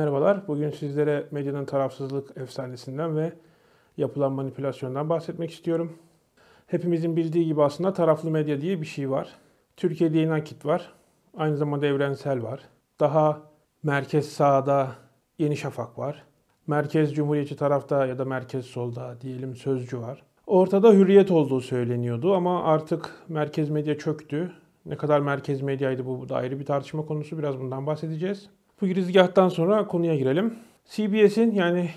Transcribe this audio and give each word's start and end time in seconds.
Merhabalar. 0.00 0.48
Bugün 0.48 0.70
sizlere 0.70 1.26
medyanın 1.30 1.64
tarafsızlık 1.64 2.36
efsanesinden 2.36 3.16
ve 3.16 3.32
yapılan 3.96 4.32
manipülasyondan 4.32 5.08
bahsetmek 5.08 5.50
istiyorum. 5.50 5.98
Hepimizin 6.66 7.16
bildiği 7.16 7.44
gibi 7.44 7.62
aslında 7.62 7.92
taraflı 7.92 8.30
medya 8.30 8.60
diye 8.60 8.80
bir 8.80 8.86
şey 8.86 9.10
var. 9.10 9.28
Türkiye'de 9.76 10.18
yeni 10.18 10.44
var. 10.64 10.94
Aynı 11.36 11.56
zamanda 11.56 11.86
evrensel 11.86 12.42
var. 12.42 12.60
Daha 13.00 13.42
merkez 13.82 14.28
sağda 14.28 14.88
Yeni 15.38 15.56
Şafak 15.56 15.98
var. 15.98 16.24
Merkez 16.66 17.14
Cumhuriyetçi 17.14 17.56
tarafta 17.56 18.06
ya 18.06 18.18
da 18.18 18.24
merkez 18.24 18.64
solda 18.66 19.20
diyelim 19.20 19.56
Sözcü 19.56 20.00
var. 20.00 20.22
Ortada 20.46 20.92
hürriyet 20.92 21.30
olduğu 21.30 21.60
söyleniyordu 21.60 22.34
ama 22.34 22.64
artık 22.64 23.14
merkez 23.28 23.70
medya 23.70 23.98
çöktü. 23.98 24.52
Ne 24.86 24.96
kadar 24.96 25.20
merkez 25.20 25.62
medyaydı 25.62 26.06
bu, 26.06 26.20
bu 26.20 26.28
da 26.28 26.36
ayrı 26.36 26.60
bir 26.60 26.66
tartışma 26.66 27.06
konusu. 27.06 27.38
Biraz 27.38 27.60
bundan 27.60 27.86
bahsedeceğiz. 27.86 28.50
Bu 28.80 28.86
girizgahtan 28.86 29.48
sonra 29.48 29.86
konuya 29.86 30.16
girelim. 30.16 30.54
CBS'in 30.84 31.50
yani 31.50 31.90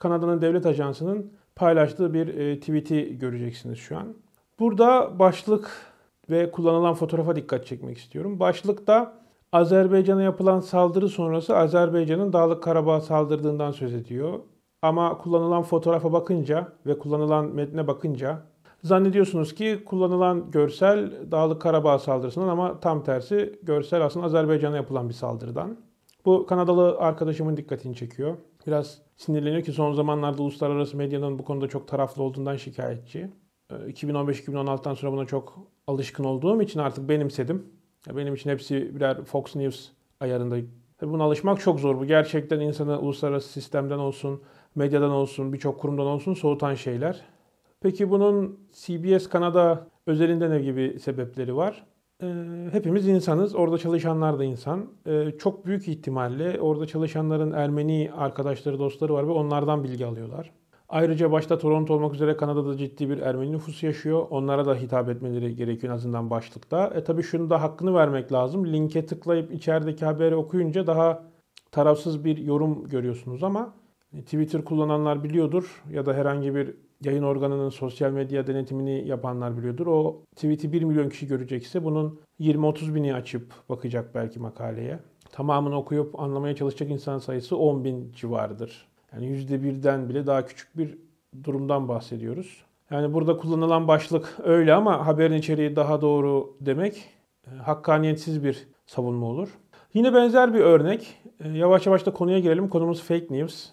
Kanada'nın 0.00 0.42
devlet 0.42 0.66
ajansının 0.66 1.32
paylaştığı 1.56 2.14
bir 2.14 2.28
e, 2.38 2.60
tweet'i 2.60 3.18
göreceksiniz 3.18 3.78
şu 3.78 3.98
an. 3.98 4.14
Burada 4.58 5.18
başlık 5.18 5.70
ve 6.30 6.50
kullanılan 6.50 6.94
fotoğrafa 6.94 7.36
dikkat 7.36 7.66
çekmek 7.66 7.98
istiyorum. 7.98 8.40
Başlıkta 8.40 9.12
Azerbaycan'a 9.52 10.22
yapılan 10.22 10.60
saldırı 10.60 11.08
sonrası 11.08 11.56
Azerbaycan'ın 11.56 12.32
Dağlık 12.32 12.62
Karabağ 12.62 13.00
saldırdığından 13.00 13.70
söz 13.70 13.94
ediyor. 13.94 14.40
Ama 14.82 15.18
kullanılan 15.18 15.62
fotoğrafa 15.62 16.12
bakınca 16.12 16.72
ve 16.86 16.98
kullanılan 16.98 17.46
metne 17.46 17.86
bakınca 17.86 18.42
zannediyorsunuz 18.82 19.54
ki 19.54 19.82
kullanılan 19.86 20.50
görsel 20.50 21.12
Dağlık 21.30 21.62
Karabağ 21.62 21.98
saldırısından 21.98 22.48
ama 22.48 22.80
tam 22.80 23.04
tersi 23.04 23.60
görsel 23.62 24.04
aslında 24.04 24.26
Azerbaycan'a 24.26 24.76
yapılan 24.76 25.08
bir 25.08 25.14
saldırıdan. 25.14 25.89
Bu 26.24 26.46
Kanadalı 26.46 26.98
arkadaşımın 26.98 27.56
dikkatini 27.56 27.96
çekiyor. 27.96 28.36
Biraz 28.66 29.02
sinirleniyor 29.16 29.62
ki 29.62 29.72
son 29.72 29.92
zamanlarda 29.92 30.42
uluslararası 30.42 30.96
medyanın 30.96 31.38
bu 31.38 31.44
konuda 31.44 31.68
çok 31.68 31.88
taraflı 31.88 32.22
olduğundan 32.22 32.56
şikayetçi. 32.56 33.30
2015-2016'dan 33.70 34.94
sonra 34.94 35.12
buna 35.12 35.26
çok 35.26 35.58
alışkın 35.86 36.24
olduğum 36.24 36.62
için 36.62 36.80
artık 36.80 37.08
benimsedim. 37.08 37.66
Benim 38.16 38.34
için 38.34 38.50
hepsi 38.50 38.94
birer 38.96 39.24
Fox 39.24 39.56
News 39.56 39.88
ayarında. 40.20 40.56
Tabii 40.98 41.12
buna 41.12 41.24
alışmak 41.24 41.60
çok 41.60 41.80
zor. 41.80 42.00
Bu 42.00 42.04
gerçekten 42.04 42.60
insanı 42.60 43.00
uluslararası 43.00 43.48
sistemden 43.48 43.98
olsun, 43.98 44.42
medyadan 44.74 45.10
olsun, 45.10 45.52
birçok 45.52 45.80
kurumdan 45.80 46.06
olsun 46.06 46.34
soğutan 46.34 46.74
şeyler. 46.74 47.20
Peki 47.80 48.10
bunun 48.10 48.60
CBS 48.72 49.28
Kanada 49.28 49.86
özelinde 50.06 50.50
ne 50.50 50.60
gibi 50.60 50.98
sebepleri 51.00 51.56
var? 51.56 51.86
Ee, 52.22 52.68
hepimiz 52.72 53.08
insanız. 53.08 53.54
Orada 53.54 53.78
çalışanlar 53.78 54.38
da 54.38 54.44
insan. 54.44 54.86
Ee, 55.06 55.32
çok 55.38 55.66
büyük 55.66 55.88
ihtimalle 55.88 56.60
orada 56.60 56.86
çalışanların 56.86 57.52
Ermeni 57.52 58.10
arkadaşları, 58.16 58.78
dostları 58.78 59.14
var 59.14 59.28
ve 59.28 59.30
onlardan 59.30 59.84
bilgi 59.84 60.06
alıyorlar. 60.06 60.52
Ayrıca 60.88 61.32
başta 61.32 61.58
Toronto 61.58 61.94
olmak 61.94 62.14
üzere 62.14 62.36
Kanada'da 62.36 62.76
ciddi 62.76 63.10
bir 63.10 63.18
Ermeni 63.18 63.52
nüfus 63.52 63.82
yaşıyor. 63.82 64.26
Onlara 64.30 64.66
da 64.66 64.74
hitap 64.74 65.08
etmeleri 65.08 65.56
gerekiyor 65.56 65.92
en 65.92 65.96
azından 65.96 66.30
başlıkta. 66.30 66.86
E 66.94 67.04
tabi 67.04 67.22
şunu 67.22 67.50
da 67.50 67.62
hakkını 67.62 67.94
vermek 67.94 68.32
lazım. 68.32 68.66
Linke 68.66 69.06
tıklayıp 69.06 69.52
içerideki 69.52 70.04
haberi 70.04 70.36
okuyunca 70.36 70.86
daha 70.86 71.22
tarafsız 71.72 72.24
bir 72.24 72.36
yorum 72.36 72.88
görüyorsunuz 72.88 73.42
ama 73.42 73.74
Twitter 74.12 74.64
kullananlar 74.64 75.24
biliyordur 75.24 75.82
ya 75.90 76.06
da 76.06 76.14
herhangi 76.14 76.54
bir 76.54 76.74
yayın 77.04 77.22
organının 77.22 77.68
sosyal 77.68 78.10
medya 78.10 78.46
denetimini 78.46 79.08
yapanlar 79.08 79.58
biliyordur. 79.58 79.86
O 79.86 80.22
tweet'i 80.36 80.72
1 80.72 80.82
milyon 80.82 81.08
kişi 81.08 81.26
görecekse 81.26 81.84
bunun 81.84 82.20
20-30 82.40 82.94
bini 82.94 83.14
açıp 83.14 83.52
bakacak 83.68 84.14
belki 84.14 84.40
makaleye. 84.40 84.98
Tamamını 85.32 85.76
okuyup 85.76 86.20
anlamaya 86.20 86.56
çalışacak 86.56 86.90
insan 86.90 87.18
sayısı 87.18 87.56
10 87.56 87.84
bin 87.84 88.12
civarıdır. 88.12 88.88
Yani 89.12 89.26
%1'den 89.26 90.08
bile 90.08 90.26
daha 90.26 90.46
küçük 90.46 90.78
bir 90.78 90.98
durumdan 91.44 91.88
bahsediyoruz. 91.88 92.64
Yani 92.90 93.14
burada 93.14 93.36
kullanılan 93.36 93.88
başlık 93.88 94.36
öyle 94.42 94.74
ama 94.74 95.06
haberin 95.06 95.34
içeriği 95.34 95.76
daha 95.76 96.00
doğru 96.00 96.56
demek 96.60 97.04
e, 97.46 97.50
hakkaniyetsiz 97.50 98.44
bir 98.44 98.68
savunma 98.86 99.26
olur. 99.26 99.48
Yine 99.94 100.14
benzer 100.14 100.54
bir 100.54 100.60
örnek. 100.60 101.14
E, 101.40 101.48
yavaş 101.48 101.86
yavaş 101.86 102.06
da 102.06 102.12
konuya 102.12 102.38
girelim. 102.38 102.68
Konumuz 102.68 103.02
fake 103.02 103.26
news. 103.30 103.68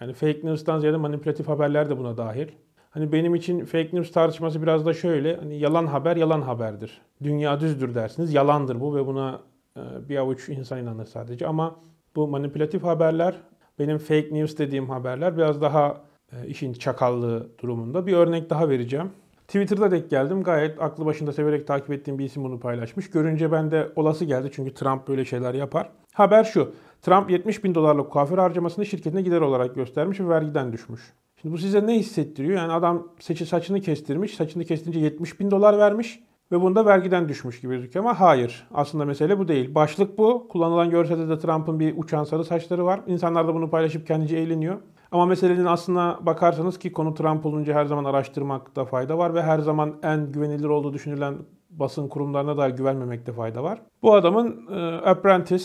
Yani 0.00 0.12
fake 0.12 0.40
news'tan 0.44 0.78
ziyade 0.78 0.96
manipülatif 0.96 1.48
haberler 1.48 1.90
de 1.90 1.98
buna 1.98 2.16
dahil. 2.16 2.48
Hani 2.90 3.12
benim 3.12 3.34
için 3.34 3.64
fake 3.64 3.90
news 3.92 4.12
tartışması 4.12 4.62
biraz 4.62 4.86
da 4.86 4.94
şöyle. 4.94 5.36
Hani 5.36 5.58
yalan 5.58 5.86
haber 5.86 6.16
yalan 6.16 6.42
haberdir. 6.42 7.00
Dünya 7.22 7.60
düzdür 7.60 7.94
dersiniz. 7.94 8.34
Yalandır 8.34 8.80
bu 8.80 8.96
ve 8.96 9.06
buna 9.06 9.40
e, 9.76 10.08
bir 10.08 10.16
avuç 10.16 10.48
insan 10.48 10.78
inanır 10.78 11.04
sadece. 11.04 11.46
Ama 11.46 11.76
bu 12.16 12.28
manipülatif 12.28 12.82
haberler, 12.82 13.34
benim 13.78 13.98
fake 13.98 14.28
news 14.32 14.58
dediğim 14.58 14.90
haberler 14.90 15.36
biraz 15.36 15.60
daha 15.60 16.00
e, 16.32 16.46
işin 16.46 16.72
çakallığı 16.72 17.48
durumunda. 17.62 18.06
Bir 18.06 18.12
örnek 18.12 18.50
daha 18.50 18.68
vereceğim. 18.68 19.10
Twitter'da 19.46 19.90
denk 19.90 20.10
geldim. 20.10 20.42
Gayet 20.42 20.82
aklı 20.82 21.06
başında 21.06 21.32
severek 21.32 21.66
takip 21.66 21.90
ettiğim 21.90 22.18
bir 22.18 22.24
isim 22.24 22.44
bunu 22.44 22.60
paylaşmış. 22.60 23.10
Görünce 23.10 23.52
ben 23.52 23.70
de 23.70 23.88
olası 23.96 24.24
geldi 24.24 24.50
çünkü 24.52 24.74
Trump 24.74 25.08
böyle 25.08 25.24
şeyler 25.24 25.54
yapar. 25.54 25.88
Haber 26.14 26.44
şu. 26.44 26.72
Trump 27.02 27.30
70 27.30 27.64
bin 27.64 27.74
dolarlık 27.74 28.10
kuaför 28.10 28.38
harcamasını 28.38 28.86
şirketine 28.86 29.22
gider 29.22 29.40
olarak 29.40 29.74
göstermiş 29.74 30.20
ve 30.20 30.28
vergiden 30.28 30.72
düşmüş. 30.72 31.00
Şimdi 31.42 31.54
bu 31.54 31.58
size 31.58 31.86
ne 31.86 31.98
hissettiriyor? 31.98 32.58
Yani 32.58 32.72
adam 32.72 33.08
seçi 33.18 33.46
saçını 33.46 33.80
kestirmiş, 33.80 34.34
saçını 34.34 34.64
kestirince 34.64 35.00
70 35.00 35.40
bin 35.40 35.50
dolar 35.50 35.78
vermiş 35.78 36.20
ve 36.52 36.60
bunda 36.60 36.86
vergiden 36.86 37.28
düşmüş 37.28 37.60
gibi 37.60 37.74
gözüküyor 37.74 38.04
ama 38.04 38.20
hayır. 38.20 38.68
Aslında 38.74 39.04
mesele 39.04 39.38
bu 39.38 39.48
değil. 39.48 39.74
Başlık 39.74 40.18
bu. 40.18 40.48
Kullanılan 40.48 40.90
görselde 40.90 41.28
de 41.28 41.38
Trump'ın 41.38 41.80
bir 41.80 41.94
uçan 41.98 42.24
sarı 42.24 42.44
saçları 42.44 42.84
var. 42.84 43.00
İnsanlar 43.06 43.48
da 43.48 43.54
bunu 43.54 43.70
paylaşıp 43.70 44.06
kendince 44.06 44.36
eğleniyor. 44.36 44.78
Ama 45.10 45.26
meselenin 45.26 45.64
aslına 45.64 46.18
bakarsanız 46.20 46.78
ki 46.78 46.92
konu 46.92 47.14
Trump 47.14 47.46
olunca 47.46 47.74
her 47.74 47.84
zaman 47.84 48.04
araştırmakta 48.04 48.84
fayda 48.84 49.18
var 49.18 49.34
ve 49.34 49.42
her 49.42 49.58
zaman 49.58 49.94
en 50.02 50.32
güvenilir 50.32 50.68
olduğu 50.68 50.92
düşünülen 50.92 51.34
basın 51.70 52.08
kurumlarına 52.08 52.56
da 52.56 52.68
güvenmemekte 52.68 53.32
fayda 53.32 53.62
var. 53.62 53.82
Bu 54.02 54.14
adamın 54.14 54.66
e, 54.70 54.80
Apprentice, 54.96 55.64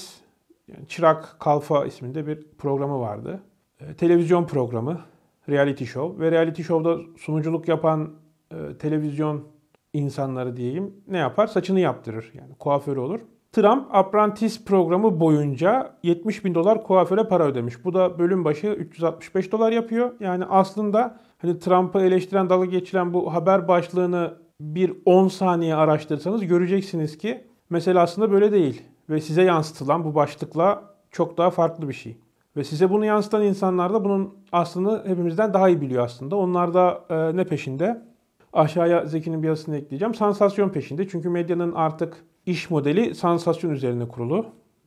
yani 0.68 0.88
Çırak 0.88 1.36
Kalfa 1.40 1.86
isminde 1.86 2.28
bir 2.28 2.48
programı 2.58 3.00
vardı. 3.00 3.40
E, 3.80 3.94
televizyon 3.94 4.46
programı 4.46 4.98
reality 5.50 5.86
show 5.86 6.26
ve 6.26 6.32
reality 6.32 6.62
show'da 6.62 6.98
sunuculuk 7.18 7.68
yapan 7.68 8.10
e, 8.52 8.78
televizyon 8.78 9.44
insanları 9.94 10.58
diyeyim 10.58 10.94
ne 11.08 11.18
yapar? 11.18 11.48
Saçını 11.48 11.80
yaptırır. 11.80 12.32
Yani 12.34 12.56
kuaförü 12.60 13.00
olur. 13.00 13.20
Trump 13.52 13.96
Apprentice 13.96 14.64
programı 14.66 15.20
boyunca 15.20 15.96
70 16.04 16.46
bin 16.46 16.56
dolar 16.56 16.84
kuaföre 16.84 17.24
para 17.24 17.46
ödemiş. 17.46 17.86
Bu 17.86 17.94
da 17.94 18.20
bölüm 18.20 18.46
başı 18.46 18.68
365 18.68 19.52
dolar 19.52 19.72
yapıyor. 19.72 20.12
Yani 20.20 20.46
aslında 20.46 21.20
hani 21.38 21.60
Trump'ı 21.60 22.00
eleştiren, 22.00 22.50
dalga 22.50 22.66
geçiren 22.66 23.14
bu 23.14 23.34
haber 23.34 23.68
başlığını 23.68 24.34
bir 24.62 24.94
10 25.06 25.28
saniye 25.28 25.76
araştırsanız 25.76 26.48
göreceksiniz 26.48 27.18
ki 27.18 27.48
mesele 27.70 28.00
aslında 28.00 28.32
böyle 28.32 28.52
değil. 28.52 28.82
Ve 29.10 29.22
size 29.22 29.42
yansıtılan 29.42 30.04
bu 30.04 30.16
başlıkla 30.16 30.96
çok 31.12 31.38
daha 31.38 31.52
farklı 31.52 31.90
bir 31.90 31.94
şey. 31.94 32.18
Ve 32.58 32.64
size 32.64 32.90
bunu 32.90 33.06
yansıtan 33.06 33.44
insanlar 33.44 33.94
da 33.94 34.04
bunun 34.04 34.34
aslını 34.52 35.04
hepimizden 35.06 35.54
daha 35.54 35.70
iyi 35.70 35.82
biliyor 35.82 36.06
aslında. 36.06 36.36
Onlar 36.36 36.74
da 36.74 37.06
e, 37.10 37.38
ne 37.38 37.44
peşinde? 37.44 38.02
Aşağıya 38.54 39.06
Zeki'nin 39.06 39.44
bir 39.44 39.48
yazısını 39.48 39.78
ekleyeceğim. 39.78 40.14
Sansasyon 40.14 40.70
peşinde. 40.70 41.08
Çünkü 41.08 41.30
medyanın 41.30 41.72
artık 41.72 42.18
iş 42.46 42.70
modeli 42.70 43.16
sansasyon 43.16 43.72
üzerine 43.72 44.08
kurulu. 44.08 44.46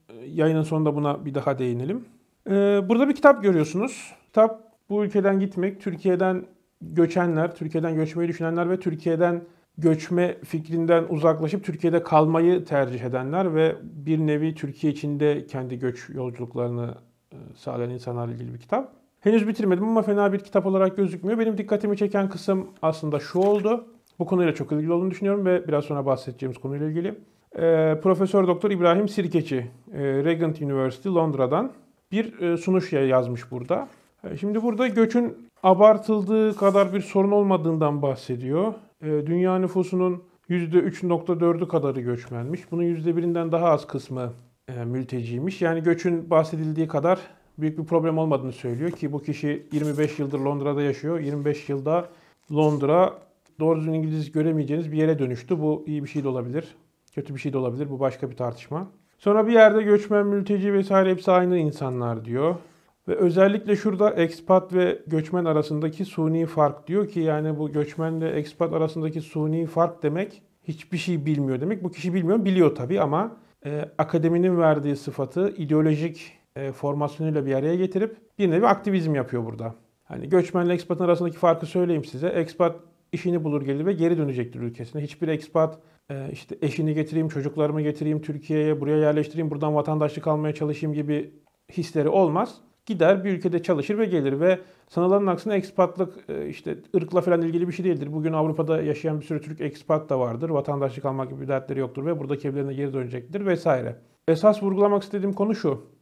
E, 0.08 0.26
yayının 0.26 0.62
sonunda 0.62 0.94
buna 0.94 1.24
bir 1.24 1.34
daha 1.34 1.58
değinelim. 1.58 2.04
E, 2.50 2.52
burada 2.88 3.08
bir 3.08 3.14
kitap 3.14 3.42
görüyorsunuz. 3.42 4.14
Kitap 4.26 4.72
bu 4.90 5.04
ülkeden 5.04 5.40
gitmek, 5.40 5.80
Türkiye'den 5.80 6.44
göçenler, 6.80 7.54
Türkiye'den 7.54 7.94
göçmeyi 7.94 8.28
düşünenler 8.28 8.70
ve 8.70 8.80
Türkiye'den 8.80 9.42
göçme 9.78 10.36
fikrinden 10.44 11.04
uzaklaşıp 11.08 11.64
Türkiye'de 11.64 12.02
kalmayı 12.02 12.64
tercih 12.64 13.00
edenler 13.00 13.54
ve 13.54 13.76
bir 13.82 14.18
nevi 14.18 14.54
Türkiye 14.54 14.92
içinde 14.92 15.46
kendi 15.46 15.78
göç 15.78 16.08
yolculuklarını 16.08 16.94
sağlayan 17.56 17.90
insanlarla 17.90 18.34
ilgili 18.34 18.54
bir 18.54 18.58
kitap. 18.58 18.92
Henüz 19.20 19.48
bitirmedim 19.48 19.84
ama 19.84 20.02
fena 20.02 20.32
bir 20.32 20.38
kitap 20.38 20.66
olarak 20.66 20.96
gözükmüyor. 20.96 21.38
Benim 21.38 21.58
dikkatimi 21.58 21.96
çeken 21.96 22.28
kısım 22.28 22.66
aslında 22.82 23.20
şu 23.20 23.38
oldu. 23.38 23.86
Bu 24.18 24.26
konuyla 24.26 24.54
çok 24.54 24.72
ilgili 24.72 24.92
olduğunu 24.92 25.10
düşünüyorum 25.10 25.46
ve 25.46 25.68
biraz 25.68 25.84
sonra 25.84 26.06
bahsedeceğimiz 26.06 26.58
konuyla 26.58 26.86
ilgili. 26.86 27.08
E, 27.56 28.00
Profesör 28.02 28.46
Doktor 28.46 28.70
İbrahim 28.70 29.08
Sirkeci, 29.08 29.70
e, 29.92 30.00
Regent 30.02 30.62
University 30.62 31.08
Londra'dan 31.08 31.72
bir 32.12 32.40
e, 32.40 32.56
sunuş 32.56 32.92
yazmış 32.92 33.50
burada. 33.50 33.88
E, 34.24 34.36
şimdi 34.36 34.62
burada 34.62 34.88
göçün 34.88 35.36
abartıldığı 35.62 36.56
kadar 36.56 36.94
bir 36.94 37.00
sorun 37.00 37.30
olmadığından 37.30 38.02
bahsediyor. 38.02 38.74
E, 39.02 39.06
dünya 39.06 39.58
nüfusunun 39.58 40.22
%3.4'ü 40.50 41.68
kadarı 41.68 42.00
göçmenmiş. 42.00 42.60
Bunun 42.70 42.82
%1'inden 42.82 43.52
daha 43.52 43.66
az 43.66 43.86
kısmı 43.86 44.32
e, 44.68 44.84
mülteciymiş. 44.84 45.62
Yani 45.62 45.82
göçün 45.82 46.30
bahsedildiği 46.30 46.88
kadar 46.88 47.18
büyük 47.58 47.78
bir 47.78 47.84
problem 47.84 48.18
olmadığını 48.18 48.52
söylüyor 48.52 48.90
ki 48.90 49.12
bu 49.12 49.22
kişi 49.22 49.66
25 49.72 50.18
yıldır 50.18 50.38
Londra'da 50.38 50.82
yaşıyor. 50.82 51.20
25 51.20 51.68
yılda 51.68 52.08
Londra 52.52 53.14
doğru 53.60 53.78
düzgün 53.78 53.92
İngiliz 53.92 54.32
göremeyeceğiniz 54.32 54.92
bir 54.92 54.96
yere 54.96 55.18
dönüştü. 55.18 55.60
Bu 55.60 55.84
iyi 55.86 56.04
bir 56.04 56.08
şey 56.08 56.24
de 56.24 56.28
olabilir, 56.28 56.74
kötü 57.14 57.34
bir 57.34 57.40
şey 57.40 57.52
de 57.52 57.58
olabilir. 57.58 57.90
Bu 57.90 58.00
başka 58.00 58.30
bir 58.30 58.36
tartışma. 58.36 58.90
Sonra 59.18 59.46
bir 59.46 59.52
yerde 59.52 59.82
göçmen, 59.82 60.26
mülteci 60.26 60.72
vesaire 60.72 61.10
hepsi 61.10 61.30
aynı 61.30 61.58
insanlar 61.58 62.24
diyor. 62.24 62.54
Ve 63.08 63.14
özellikle 63.14 63.76
şurada 63.76 64.10
expat 64.10 64.74
ve 64.74 65.02
göçmen 65.06 65.44
arasındaki 65.44 66.04
suni 66.04 66.46
fark 66.46 66.86
diyor 66.86 67.08
ki 67.08 67.20
yani 67.20 67.58
bu 67.58 67.72
göçmenle 67.72 68.30
expat 68.30 68.72
arasındaki 68.72 69.20
suni 69.20 69.66
fark 69.66 70.02
demek 70.02 70.42
hiçbir 70.62 70.98
şey 70.98 71.26
bilmiyor 71.26 71.60
demek. 71.60 71.84
Bu 71.84 71.90
kişi 71.90 72.14
bilmiyor, 72.14 72.44
biliyor 72.44 72.74
tabii 72.74 73.00
ama 73.00 73.36
e, 73.66 73.88
akademinin 73.98 74.58
verdiği 74.58 74.96
sıfatı 74.96 75.50
ideolojik 75.56 76.37
e, 76.58 76.72
formasyonuyla 76.72 77.46
bir 77.46 77.54
araya 77.54 77.74
getirip 77.74 78.16
bir 78.38 78.50
nevi 78.50 78.66
aktivizm 78.66 79.14
yapıyor 79.14 79.44
burada. 79.44 79.74
Hani 80.04 80.28
göçmenle 80.28 80.72
ekspatın 80.74 81.04
arasındaki 81.04 81.36
farkı 81.36 81.66
söyleyeyim 81.66 82.04
size. 82.04 82.28
Ekspat 82.28 82.76
işini 83.12 83.44
bulur 83.44 83.62
gelir 83.62 83.86
ve 83.86 83.92
geri 83.92 84.18
dönecektir 84.18 84.60
ülkesine. 84.60 85.02
Hiçbir 85.02 85.28
ekspat 85.28 85.78
e, 86.10 86.28
işte 86.32 86.58
eşini 86.62 86.94
getireyim, 86.94 87.28
çocuklarımı 87.28 87.82
getireyim 87.82 88.22
Türkiye'ye, 88.22 88.80
buraya 88.80 88.98
yerleştireyim, 88.98 89.50
buradan 89.50 89.74
vatandaşlık 89.74 90.26
almaya 90.26 90.54
çalışayım 90.54 90.94
gibi 90.94 91.34
hisleri 91.72 92.08
olmaz. 92.08 92.54
Gider 92.86 93.24
bir 93.24 93.32
ülkede 93.32 93.62
çalışır 93.62 93.98
ve 93.98 94.06
gelir 94.06 94.40
ve 94.40 94.58
sanılanın 94.88 95.26
aksine 95.26 95.54
ekspatlık 95.54 96.24
e, 96.28 96.48
işte 96.48 96.76
ırkla 96.96 97.20
falan 97.20 97.42
ilgili 97.42 97.68
bir 97.68 97.72
şey 97.72 97.84
değildir. 97.84 98.12
Bugün 98.12 98.32
Avrupa'da 98.32 98.82
yaşayan 98.82 99.20
bir 99.20 99.24
sürü 99.26 99.40
Türk 99.40 99.60
ekspat 99.60 100.10
da 100.10 100.20
vardır. 100.20 100.50
Vatandaşlık 100.50 101.04
almak 101.04 101.30
gibi 101.30 101.40
bir 101.40 101.48
dertleri 101.48 101.80
yoktur 101.80 102.06
ve 102.06 102.18
buradaki 102.18 102.48
evlerine 102.48 102.74
geri 102.74 102.92
dönecektir 102.92 103.46
vesaire. 103.46 103.96
Esas 104.28 104.62
vurgulamak 104.62 105.02
istediğim 105.02 105.32
konu 105.32 105.54
şu. 105.54 105.97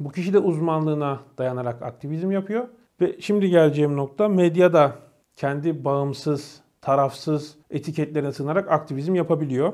Bu 0.00 0.10
kişi 0.10 0.32
de 0.32 0.38
uzmanlığına 0.38 1.20
dayanarak 1.38 1.82
aktivizm 1.82 2.30
yapıyor. 2.30 2.68
Ve 3.00 3.16
şimdi 3.20 3.50
geleceğim 3.50 3.96
nokta 3.96 4.28
medyada 4.28 4.92
kendi 5.36 5.84
bağımsız, 5.84 6.60
tarafsız 6.80 7.56
etiketlerine 7.70 8.32
sığınarak 8.32 8.70
aktivizm 8.70 9.14
yapabiliyor. 9.14 9.72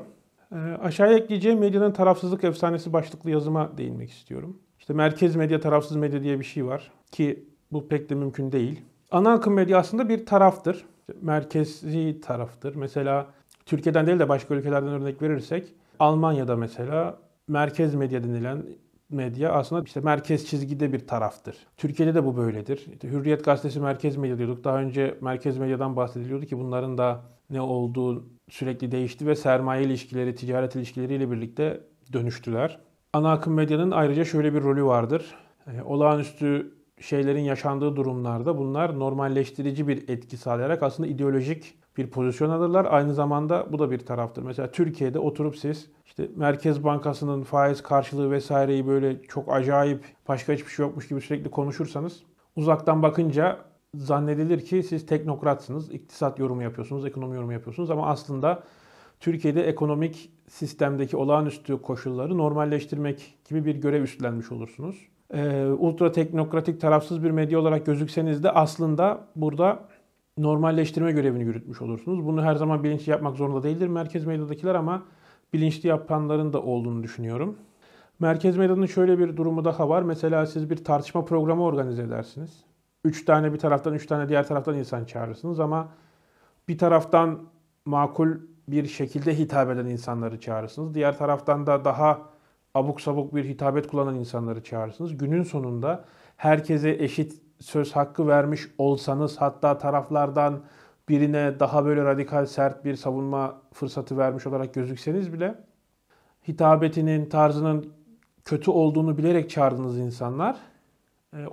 E, 0.51 0.57
aşağıya 0.57 1.17
ekleyeceğim 1.17 1.59
medyanın 1.59 1.91
tarafsızlık 1.91 2.43
efsanesi 2.43 2.93
başlıklı 2.93 3.31
yazıma 3.31 3.77
değinmek 3.77 4.11
istiyorum. 4.11 4.57
İşte 4.79 4.93
merkez 4.93 5.35
medya, 5.35 5.59
tarafsız 5.59 5.97
medya 5.97 6.23
diye 6.23 6.39
bir 6.39 6.45
şey 6.45 6.65
var 6.65 6.91
ki 7.11 7.45
bu 7.71 7.87
pek 7.87 8.09
de 8.09 8.15
mümkün 8.15 8.51
değil. 8.51 8.81
Ana 9.11 9.33
akım 9.33 9.53
medya 9.53 9.77
aslında 9.77 10.09
bir 10.09 10.25
taraftır. 10.25 10.85
Merkezi 11.21 12.21
taraftır. 12.21 12.75
Mesela 12.75 13.27
Türkiye'den 13.65 14.07
değil 14.07 14.19
de 14.19 14.29
başka 14.29 14.55
ülkelerden 14.55 14.89
örnek 14.89 15.21
verirsek 15.21 15.73
Almanya'da 15.99 16.55
mesela 16.55 17.17
merkez 17.47 17.95
medya 17.95 18.23
denilen 18.23 18.63
medya 19.13 19.51
aslında 19.51 19.83
işte 19.83 19.99
merkez 19.99 20.45
çizgide 20.45 20.93
bir 20.93 21.07
taraftır. 21.07 21.55
Türkiye'de 21.77 22.15
de 22.15 22.25
bu 22.25 22.37
böyledir. 22.37 22.85
İşte 22.93 23.09
Hürriyet 23.09 23.45
gazetesi 23.45 23.79
merkez 23.79 24.17
medya 24.17 24.37
diyorduk. 24.37 24.63
Daha 24.63 24.77
önce 24.77 25.17
merkez 25.21 25.57
medyadan 25.57 25.95
bahsediliyordu 25.95 26.45
ki 26.45 26.57
bunların 26.57 26.97
da 26.97 27.21
ne 27.49 27.61
olduğu 27.61 28.25
sürekli 28.49 28.91
değişti 28.91 29.27
ve 29.27 29.35
sermaye 29.35 29.83
ilişkileri, 29.83 30.35
ticaret 30.35 30.75
ilişkileriyle 30.75 31.31
birlikte 31.31 31.81
dönüştüler. 32.13 32.79
Ana 33.13 33.31
akım 33.31 33.53
medyanın 33.53 33.91
ayrıca 33.91 34.25
şöyle 34.25 34.53
bir 34.53 34.61
rolü 34.61 34.83
vardır. 34.83 35.35
E, 35.67 35.81
olağanüstü 35.81 36.73
şeylerin 36.99 37.41
yaşandığı 37.41 37.95
durumlarda 37.95 38.57
bunlar 38.57 38.99
normalleştirici 38.99 39.87
bir 39.87 40.09
etki 40.09 40.37
sağlayarak 40.37 40.83
aslında 40.83 41.09
ideolojik 41.09 41.75
bir 41.97 42.07
pozisyon 42.07 42.49
alırlar. 42.49 42.87
Aynı 42.89 43.13
zamanda 43.13 43.67
bu 43.71 43.79
da 43.79 43.91
bir 43.91 43.99
taraftır. 43.99 44.43
Mesela 44.43 44.71
Türkiye'de 44.71 45.19
oturup 45.19 45.57
siz 45.57 45.89
işte 46.05 46.29
Merkez 46.35 46.83
Bankası'nın 46.83 47.43
faiz 47.43 47.83
karşılığı 47.83 48.31
vesaireyi 48.31 48.87
böyle 48.87 49.21
çok 49.21 49.53
acayip 49.53 50.05
başka 50.27 50.53
hiçbir 50.53 50.71
şey 50.71 50.85
yokmuş 50.85 51.07
gibi 51.07 51.21
sürekli 51.21 51.51
konuşursanız 51.51 52.23
uzaktan 52.55 53.03
bakınca 53.03 53.57
zannedilir 53.95 54.65
ki 54.65 54.83
siz 54.83 55.05
teknokratsınız, 55.05 55.91
iktisat 55.91 56.39
yorumu 56.39 56.63
yapıyorsunuz, 56.63 57.05
ekonomi 57.05 57.35
yorumu 57.35 57.53
yapıyorsunuz 57.53 57.91
ama 57.91 58.07
aslında 58.07 58.63
Türkiye'de 59.19 59.63
ekonomik 59.63 60.31
sistemdeki 60.47 61.17
olağanüstü 61.17 61.81
koşulları 61.81 62.37
normalleştirmek 62.37 63.35
gibi 63.49 63.65
bir 63.65 63.75
görev 63.75 64.03
üstlenmiş 64.03 64.51
olursunuz. 64.51 65.07
Ee, 65.33 65.65
ultra 65.65 66.11
teknokratik 66.11 66.81
tarafsız 66.81 67.23
bir 67.23 67.31
medya 67.31 67.59
olarak 67.59 67.85
gözükseniz 67.85 68.43
de 68.43 68.51
aslında 68.51 69.27
burada 69.35 69.79
normalleştirme 70.37 71.11
görevini 71.11 71.43
yürütmüş 71.43 71.81
olursunuz. 71.81 72.25
Bunu 72.25 72.43
her 72.43 72.55
zaman 72.55 72.83
bilinçli 72.83 73.11
yapmak 73.11 73.37
zorunda 73.37 73.63
değildir 73.63 73.87
merkez 73.87 74.25
medyadakiler 74.25 74.75
ama 74.75 75.03
bilinçli 75.53 75.89
yapanların 75.89 76.53
da 76.53 76.61
olduğunu 76.61 77.03
düşünüyorum. 77.03 77.57
Merkez 78.19 78.57
medyanın 78.57 78.85
şöyle 78.85 79.19
bir 79.19 79.37
durumu 79.37 79.65
daha 79.65 79.89
var. 79.89 80.03
Mesela 80.03 80.45
siz 80.45 80.69
bir 80.69 80.83
tartışma 80.83 81.25
programı 81.25 81.63
organize 81.63 82.03
edersiniz. 82.03 82.63
Üç 83.05 83.25
tane 83.25 83.53
bir 83.53 83.59
taraftan, 83.59 83.93
üç 83.93 84.05
tane 84.05 84.29
diğer 84.29 84.47
taraftan 84.47 84.77
insan 84.77 85.05
çağırırsınız 85.05 85.59
ama 85.59 85.89
bir 86.67 86.77
taraftan 86.77 87.39
makul 87.85 88.37
bir 88.67 88.85
şekilde 88.85 89.37
hitap 89.37 89.69
eden 89.69 89.85
insanları 89.85 90.39
çağırırsınız. 90.39 90.93
Diğer 90.93 91.17
taraftan 91.17 91.67
da 91.67 91.85
daha 91.85 92.21
abuk 92.73 93.01
sabuk 93.01 93.35
bir 93.35 93.45
hitabet 93.45 93.87
kullanan 93.87 94.15
insanları 94.15 94.63
çağırırsınız. 94.63 95.17
Günün 95.17 95.43
sonunda 95.43 96.05
herkese 96.37 96.89
eşit 96.89 97.42
söz 97.59 97.95
hakkı 97.95 98.27
vermiş 98.27 98.61
olsanız 98.77 99.37
hatta 99.37 99.77
taraflardan 99.77 100.63
birine 101.09 101.59
daha 101.59 101.85
böyle 101.85 102.03
radikal 102.03 102.45
sert 102.45 102.85
bir 102.85 102.95
savunma 102.95 103.61
fırsatı 103.73 104.17
vermiş 104.17 104.47
olarak 104.47 104.73
gözükseniz 104.73 105.33
bile 105.33 105.55
hitabetinin, 106.47 107.29
tarzının 107.29 107.93
kötü 108.45 108.71
olduğunu 108.71 109.17
bilerek 109.17 109.49
çağırdığınız 109.49 109.97
insanlar 109.97 110.57